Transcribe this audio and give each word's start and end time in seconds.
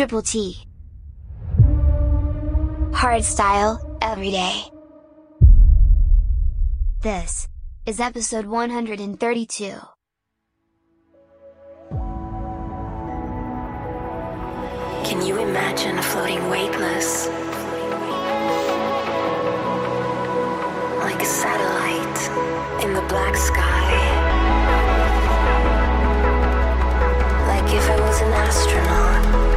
Triple 0.00 0.22
T. 0.22 0.56
Hard 2.94 3.22
style, 3.22 3.98
every 4.00 4.30
day. 4.30 4.62
This 7.02 7.46
is 7.84 8.00
episode 8.00 8.46
132. 8.46 9.74
Can 15.04 15.26
you 15.26 15.36
imagine 15.36 16.00
floating 16.00 16.48
weightless? 16.48 17.26
Like 20.96 21.20
a 21.20 21.26
satellite 21.26 22.84
in 22.86 22.94
the 22.94 23.02
black 23.02 23.36
sky. 23.36 23.90
Like 27.48 27.74
if 27.74 27.90
I 27.90 28.00
was 28.00 28.20
an 28.22 28.32
astronaut. 28.32 29.49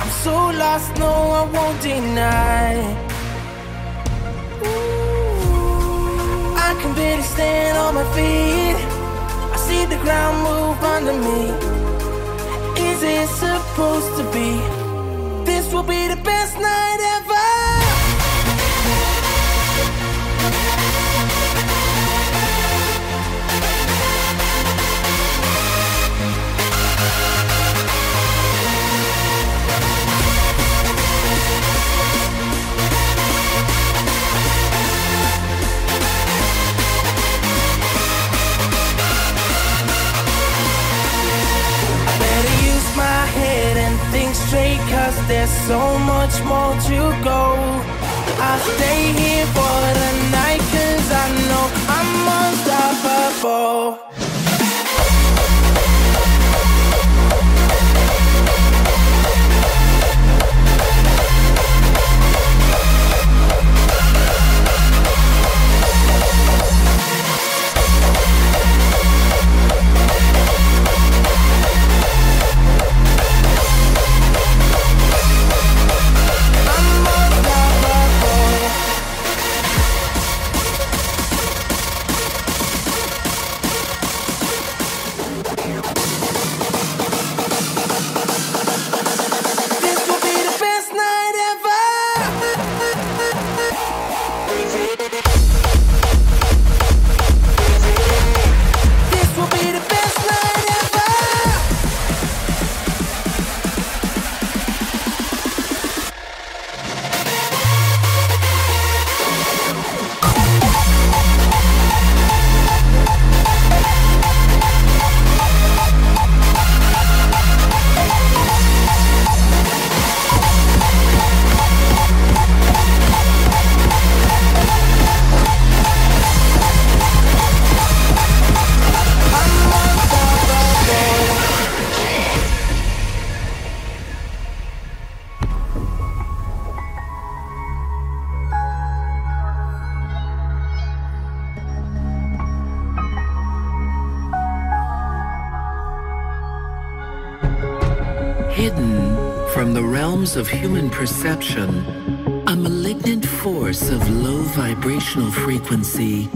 I'm 0.00 0.10
so 0.24 0.34
lost, 0.62 0.96
no, 0.96 1.12
I 1.40 1.42
won't 1.54 1.80
deny. 1.82 2.74
Ooh, 4.64 6.54
I 6.68 6.70
can 6.80 6.94
barely 6.94 7.22
stand 7.22 7.78
on 7.78 7.94
my 7.94 8.04
feet. 8.16 8.78
I 9.54 9.56
see 9.56 9.84
the 9.86 9.98
ground 10.04 10.36
move 10.48 10.78
under 10.94 11.16
me. 11.28 11.40
Is 12.88 13.02
it 13.02 13.28
supposed 13.28 14.12
to 14.18 14.24
be? 14.36 14.50
This 15.44 15.72
will 15.72 15.82
be 15.94 16.08
the 16.08 16.20
best 16.22 16.54
night 16.58 17.00
ever. 17.14 17.19
Straight 44.50 44.82
Cause 44.90 45.16
there's 45.28 45.54
so 45.70 45.80
much 46.12 46.34
more 46.42 46.74
to 46.88 46.98
go. 47.22 47.40
I'll 48.46 48.62
stay 48.74 49.00
here 49.22 49.46
for 49.56 49.76
the 49.98 50.10
night 50.38 50.62
Cause 50.74 51.08
I 51.22 51.26
know 51.48 51.64
I'm 51.96 52.10
unstoppable 52.42 53.99
of 150.40 150.48
human 150.48 150.88
perception, 150.88 151.68
a 152.46 152.56
malignant 152.56 153.26
force 153.26 153.90
of 153.90 154.00
low 154.24 154.38
vibrational 154.56 155.30
frequency 155.30 156.30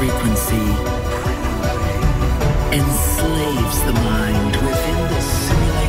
frequency 0.00 0.56
enslaves 2.72 3.82
the 3.84 3.92
mind 3.92 4.56
within 4.56 4.98
the 5.12 5.20
simulation. 5.20 5.79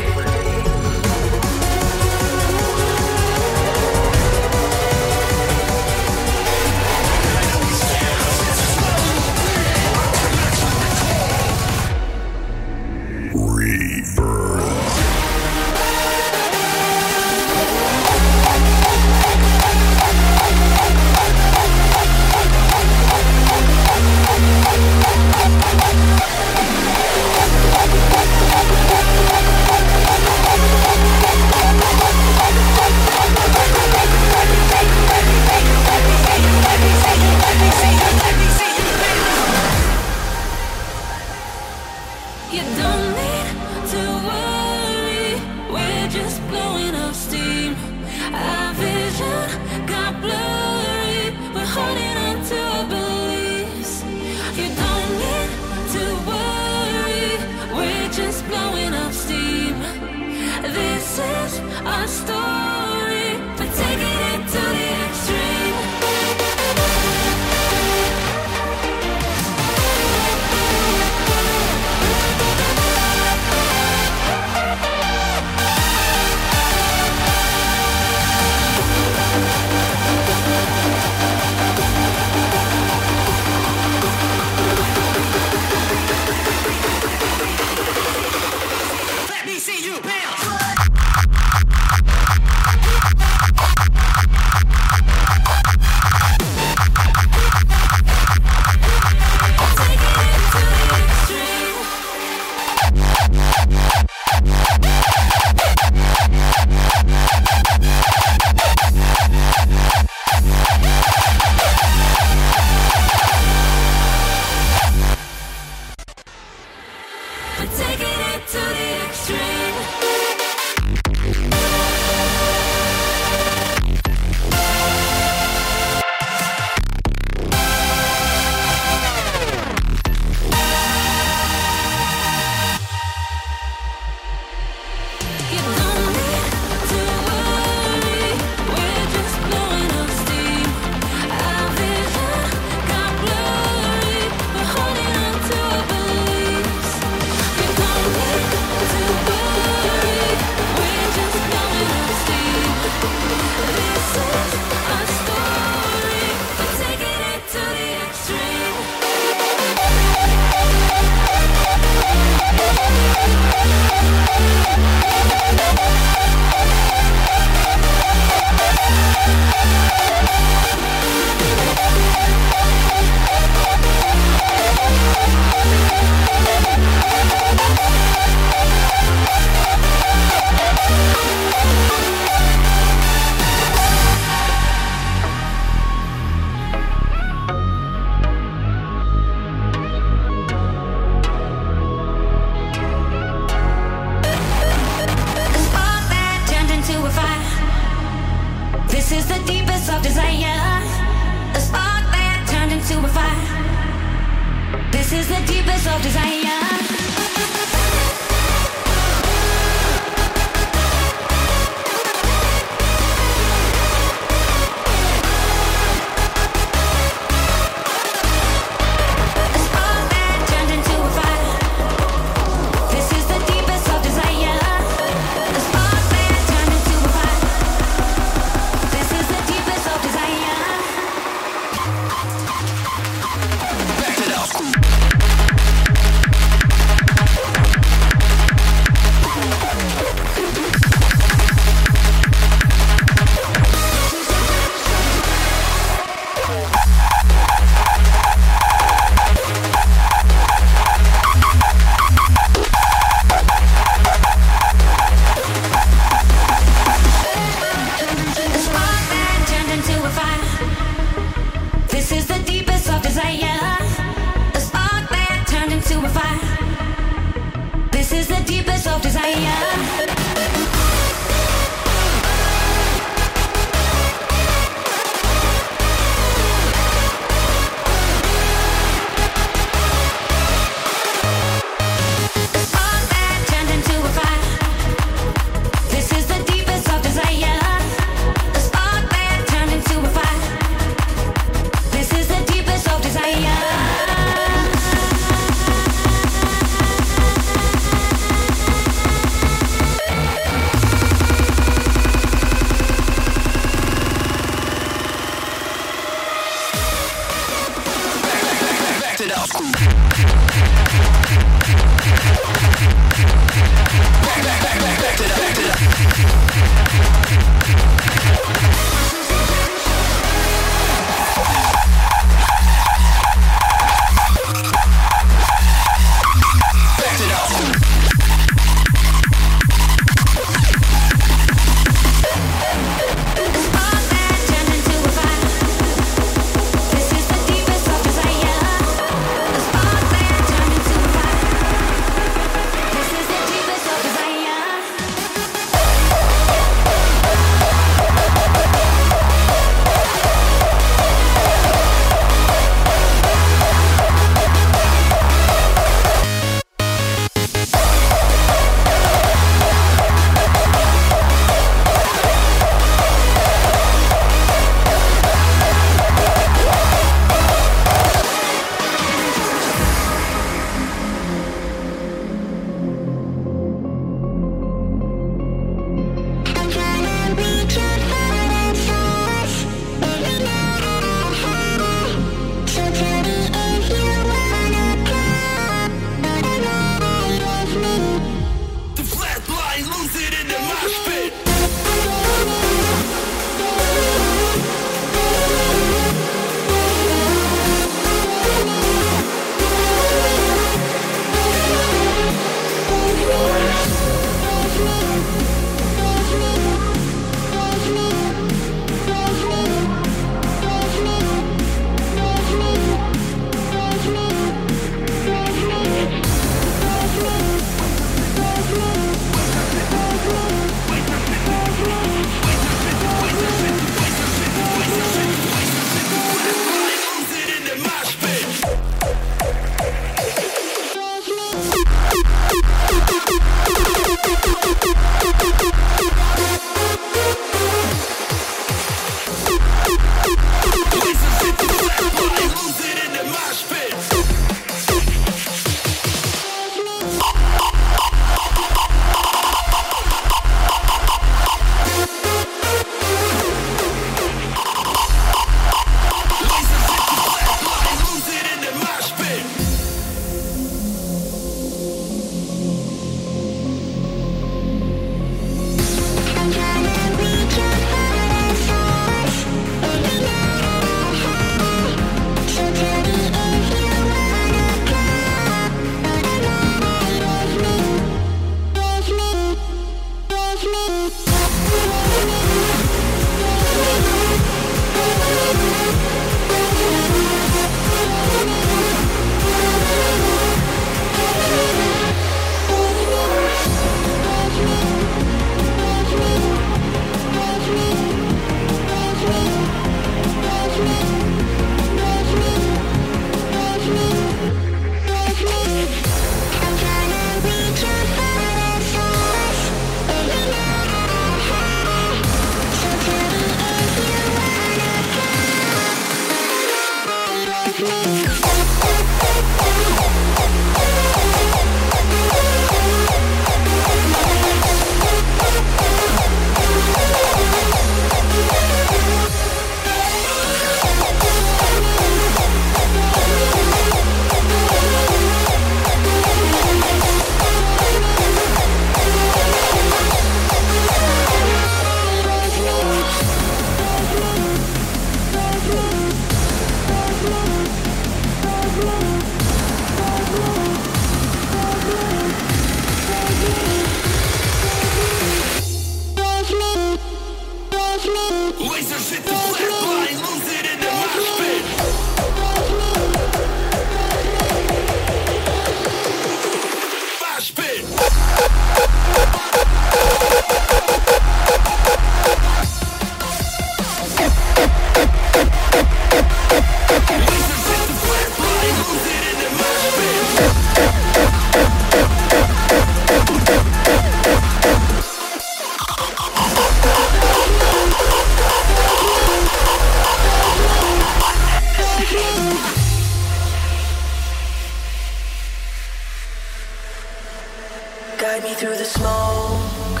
through 598.64 598.76
the 598.78 598.84
smoke, 598.84 600.00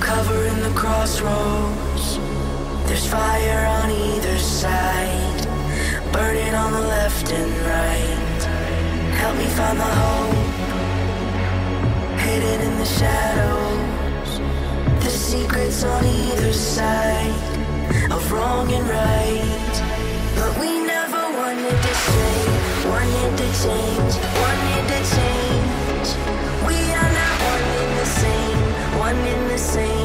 covering 0.00 0.58
the 0.62 0.72
crossroads. 0.74 2.18
There's 2.86 3.06
fire 3.06 3.66
on 3.66 3.88
either 3.88 4.36
side, 4.36 5.46
burning 6.12 6.54
on 6.54 6.72
the 6.72 6.80
left 6.80 7.30
and 7.30 7.52
right. 7.72 8.42
Help 9.22 9.36
me 9.38 9.46
find 9.58 9.78
the 9.78 9.92
hope, 10.02 10.34
hidden 12.18 12.60
in 12.68 12.78
the 12.78 12.90
shadows. 12.98 14.40
The 15.04 15.10
secrets 15.10 15.84
on 15.84 16.04
either 16.04 16.52
side 16.52 18.10
of 18.10 18.32
wrong 18.32 18.72
and 18.72 18.88
right. 18.88 19.74
But 20.34 20.58
we 20.58 20.80
never 20.84 21.22
wanted 21.38 21.78
to 21.86 21.94
say, 22.06 22.34
wanted 22.90 23.36
to 23.38 23.46
change, 23.62 24.14
wanted 24.42 24.88
to 24.88 25.00
change. 25.14 25.35
one 29.06 29.24
in 29.24 29.48
the 29.48 29.56
same 29.56 29.95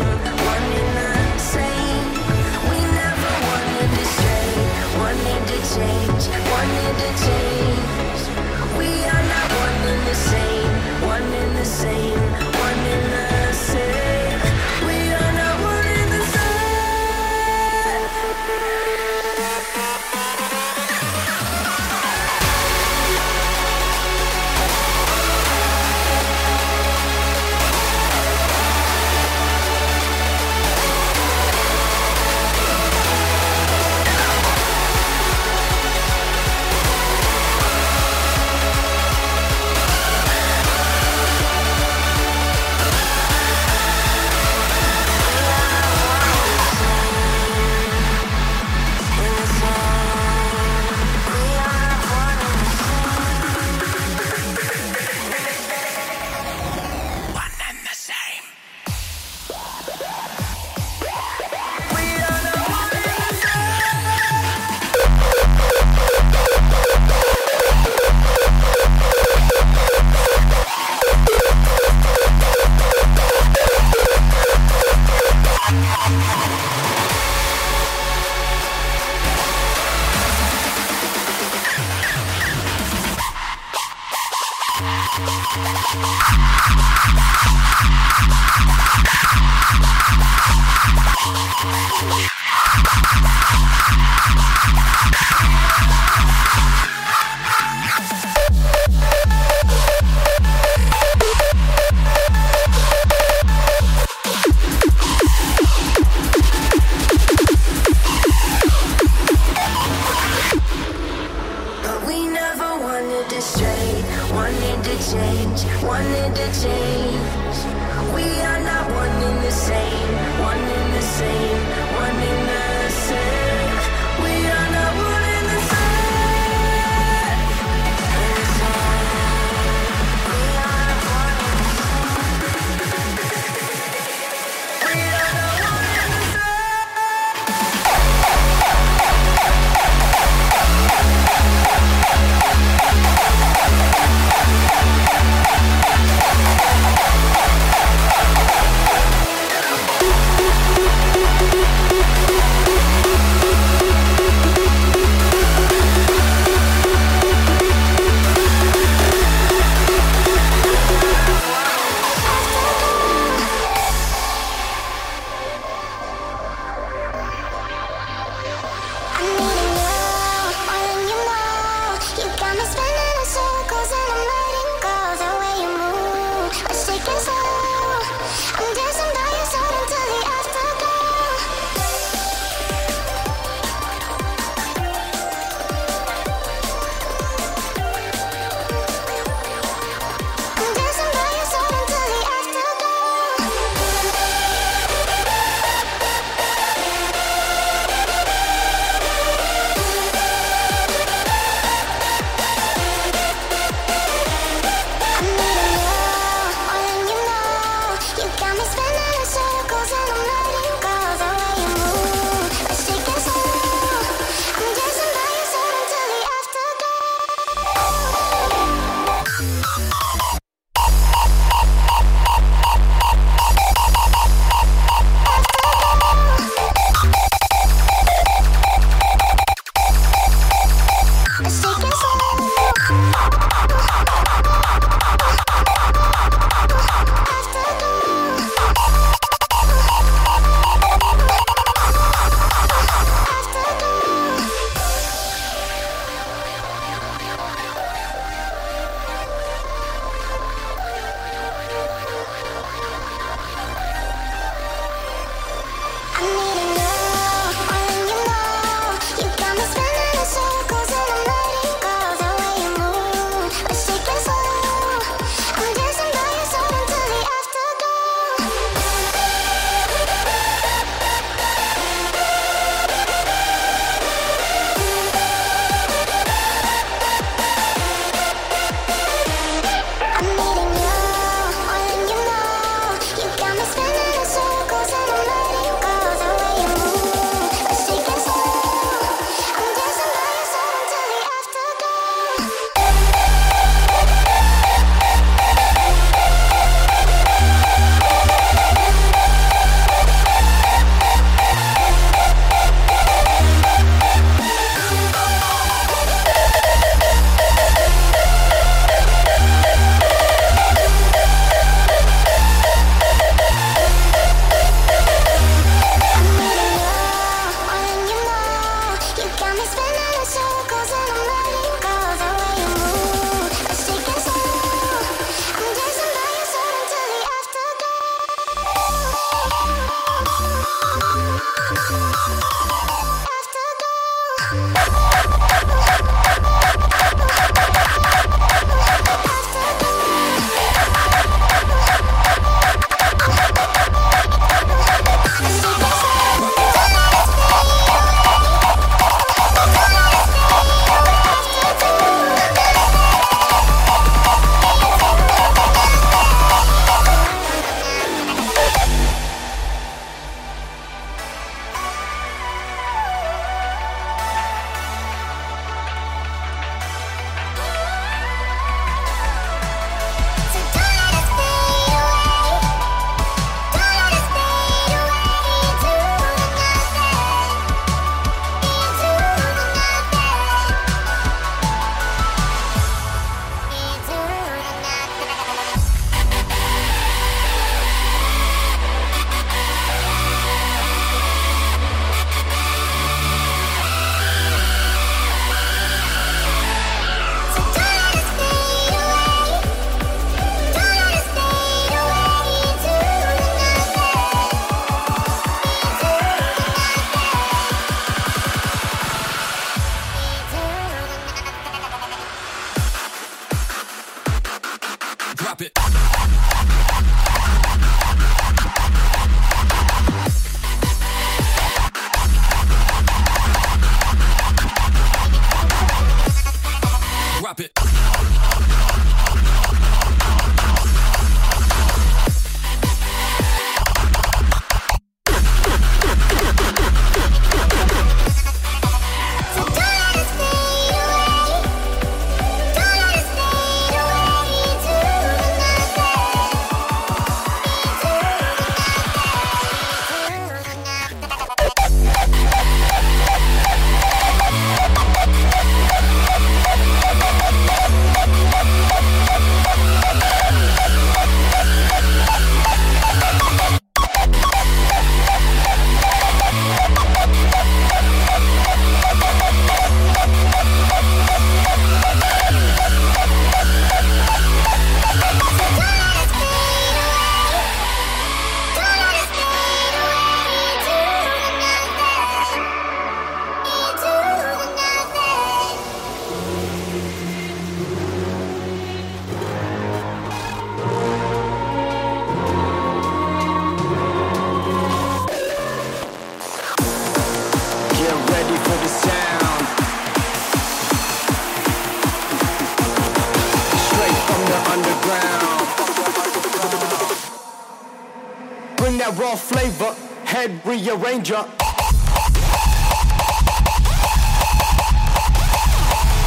head 510.42 510.64
rearranger. 510.64 511.44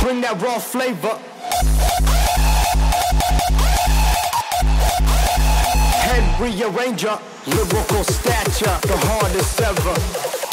Bring 0.01 0.21
that 0.21 0.41
raw 0.41 0.59
flavor. 0.61 1.19
Head 6.07 6.41
rearranger, 6.41 7.19
lyrical 7.49 8.05
stature, 8.05 8.79
the 8.87 8.97
hardest 9.09 9.61
ever. 9.61 10.44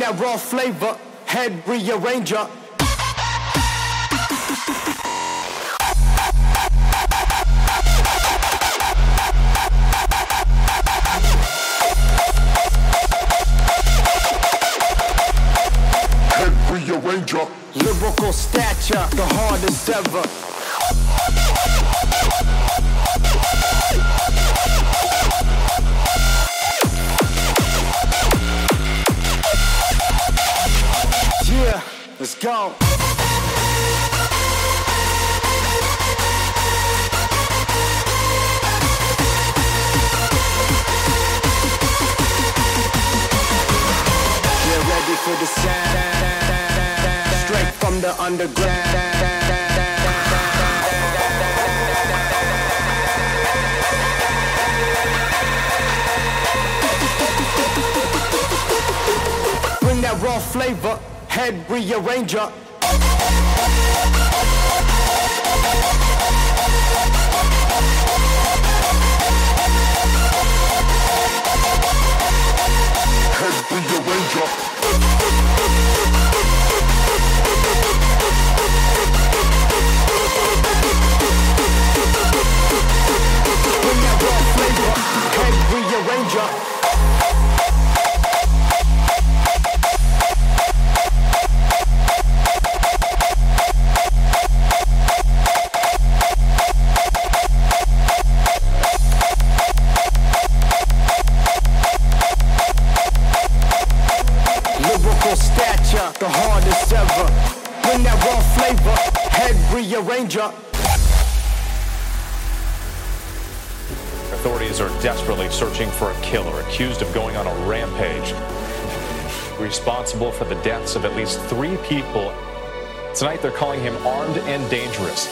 That 0.00 0.18
raw 0.18 0.36
flavor, 0.36 0.96
head 1.26 1.52
rearranger. 1.66 2.48
Head 16.32 16.52
rearranger. 16.70 17.48
Lyrical 17.74 18.32
stature, 18.32 19.06
the 19.16 19.26
hardest 19.26 19.88
ever. 19.90 20.49
Let's 32.30 32.44
go. 32.44 32.74
For 45.24 45.36
the 45.36 45.44
sound. 45.44 45.98
Straight 47.44 47.74
from 47.74 48.00
the 48.00 48.14
underground. 48.22 48.70
Bring 59.80 60.00
that 60.00 60.18
raw 60.22 60.38
flavor, 60.38 60.98
head 61.40 61.54
rearranger. 61.70 62.52
People. 121.90 122.32
Tonight 123.16 123.42
they're 123.42 123.50
calling 123.50 123.80
him 123.80 123.96
armed 124.06 124.38
and 124.38 124.70
dangerous. 124.70 125.26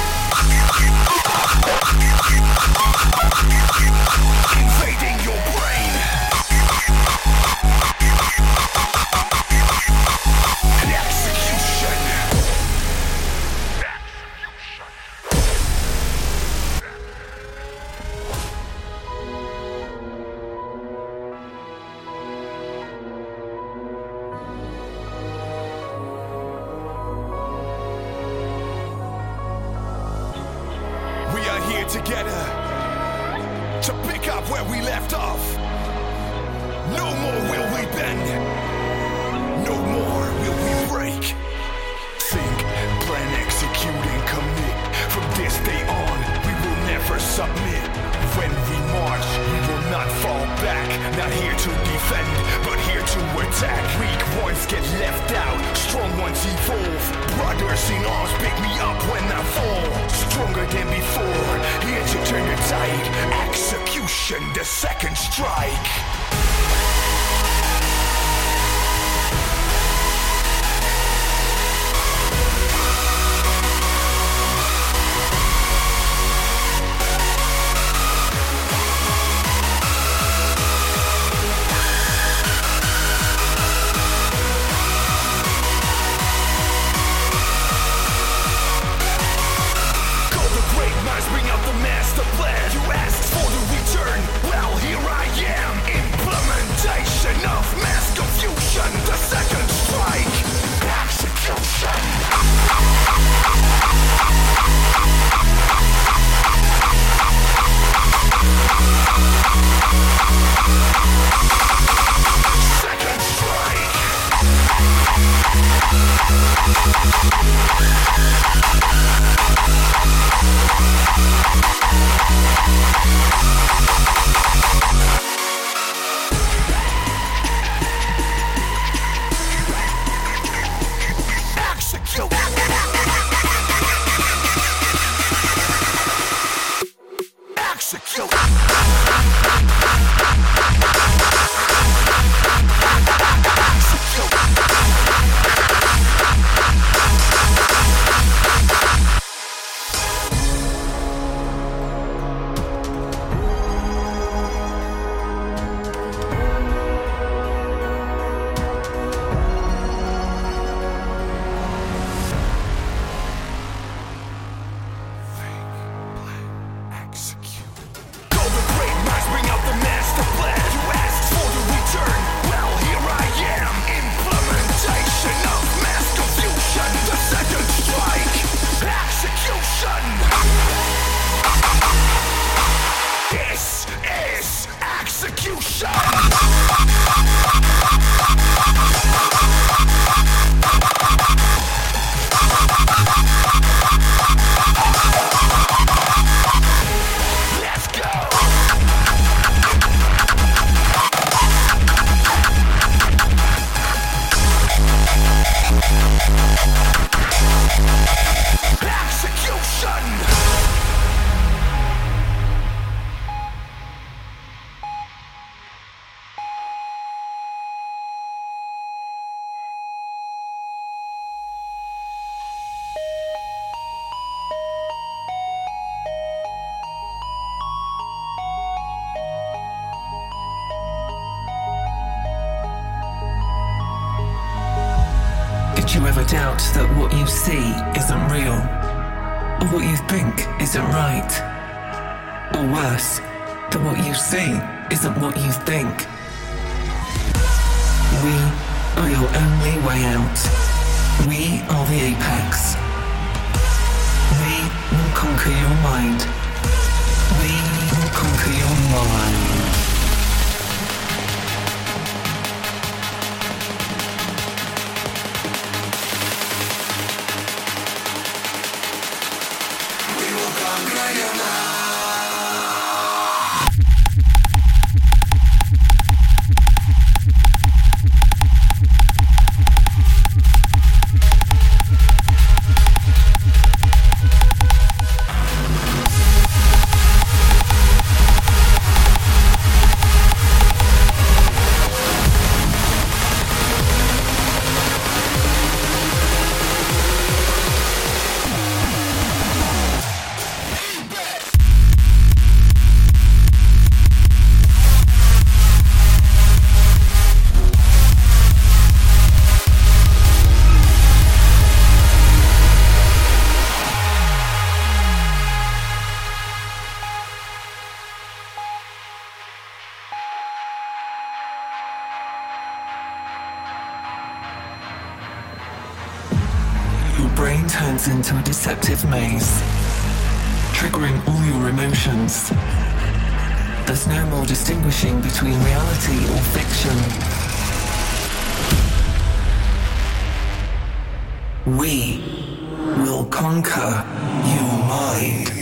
isn't 240.59 240.87
right. 240.89 241.31
Or 242.55 242.65
worse, 242.67 243.19
that 243.71 243.81
what 243.81 243.97
you 244.05 244.13
see 244.13 244.59
isn't 244.91 245.15
what 245.21 245.35
you 245.37 245.51
think. 245.65 246.07
We 248.23 248.35
are 248.99 249.09
your 249.09 249.29
only 249.43 249.75
way 249.87 249.99
out. 250.15 250.37
We 251.27 251.61
are 251.69 251.85
the 251.87 251.99
apex. 252.11 252.75
We 254.41 254.53
will 254.91 255.11
conquer 255.15 255.49
your 255.49 255.77
mind. 255.81 256.21
We 257.41 257.51
will 257.93 258.11
conquer 258.11 258.51
your 258.51 258.75
mind. 258.91 259.60
your 327.21 327.29
brain 327.35 327.67
turns 327.67 328.07
into 328.07 328.35
a 328.35 328.41
deceptive 328.41 329.07
maze, 329.07 329.61
triggering 330.73 331.15
all 331.27 331.45
your 331.45 331.69
emotions. 331.69 332.49
There's 333.85 334.07
no 334.07 334.25
more 334.27 334.45
distinguishing 334.45 335.21
between 335.21 335.53
reality 335.63 336.17
or 336.33 336.41
fiction. 336.57 336.97
We 341.77 342.23
will 343.03 343.25
conquer 343.25 344.03
your 344.55 344.71
mind. 344.87 345.60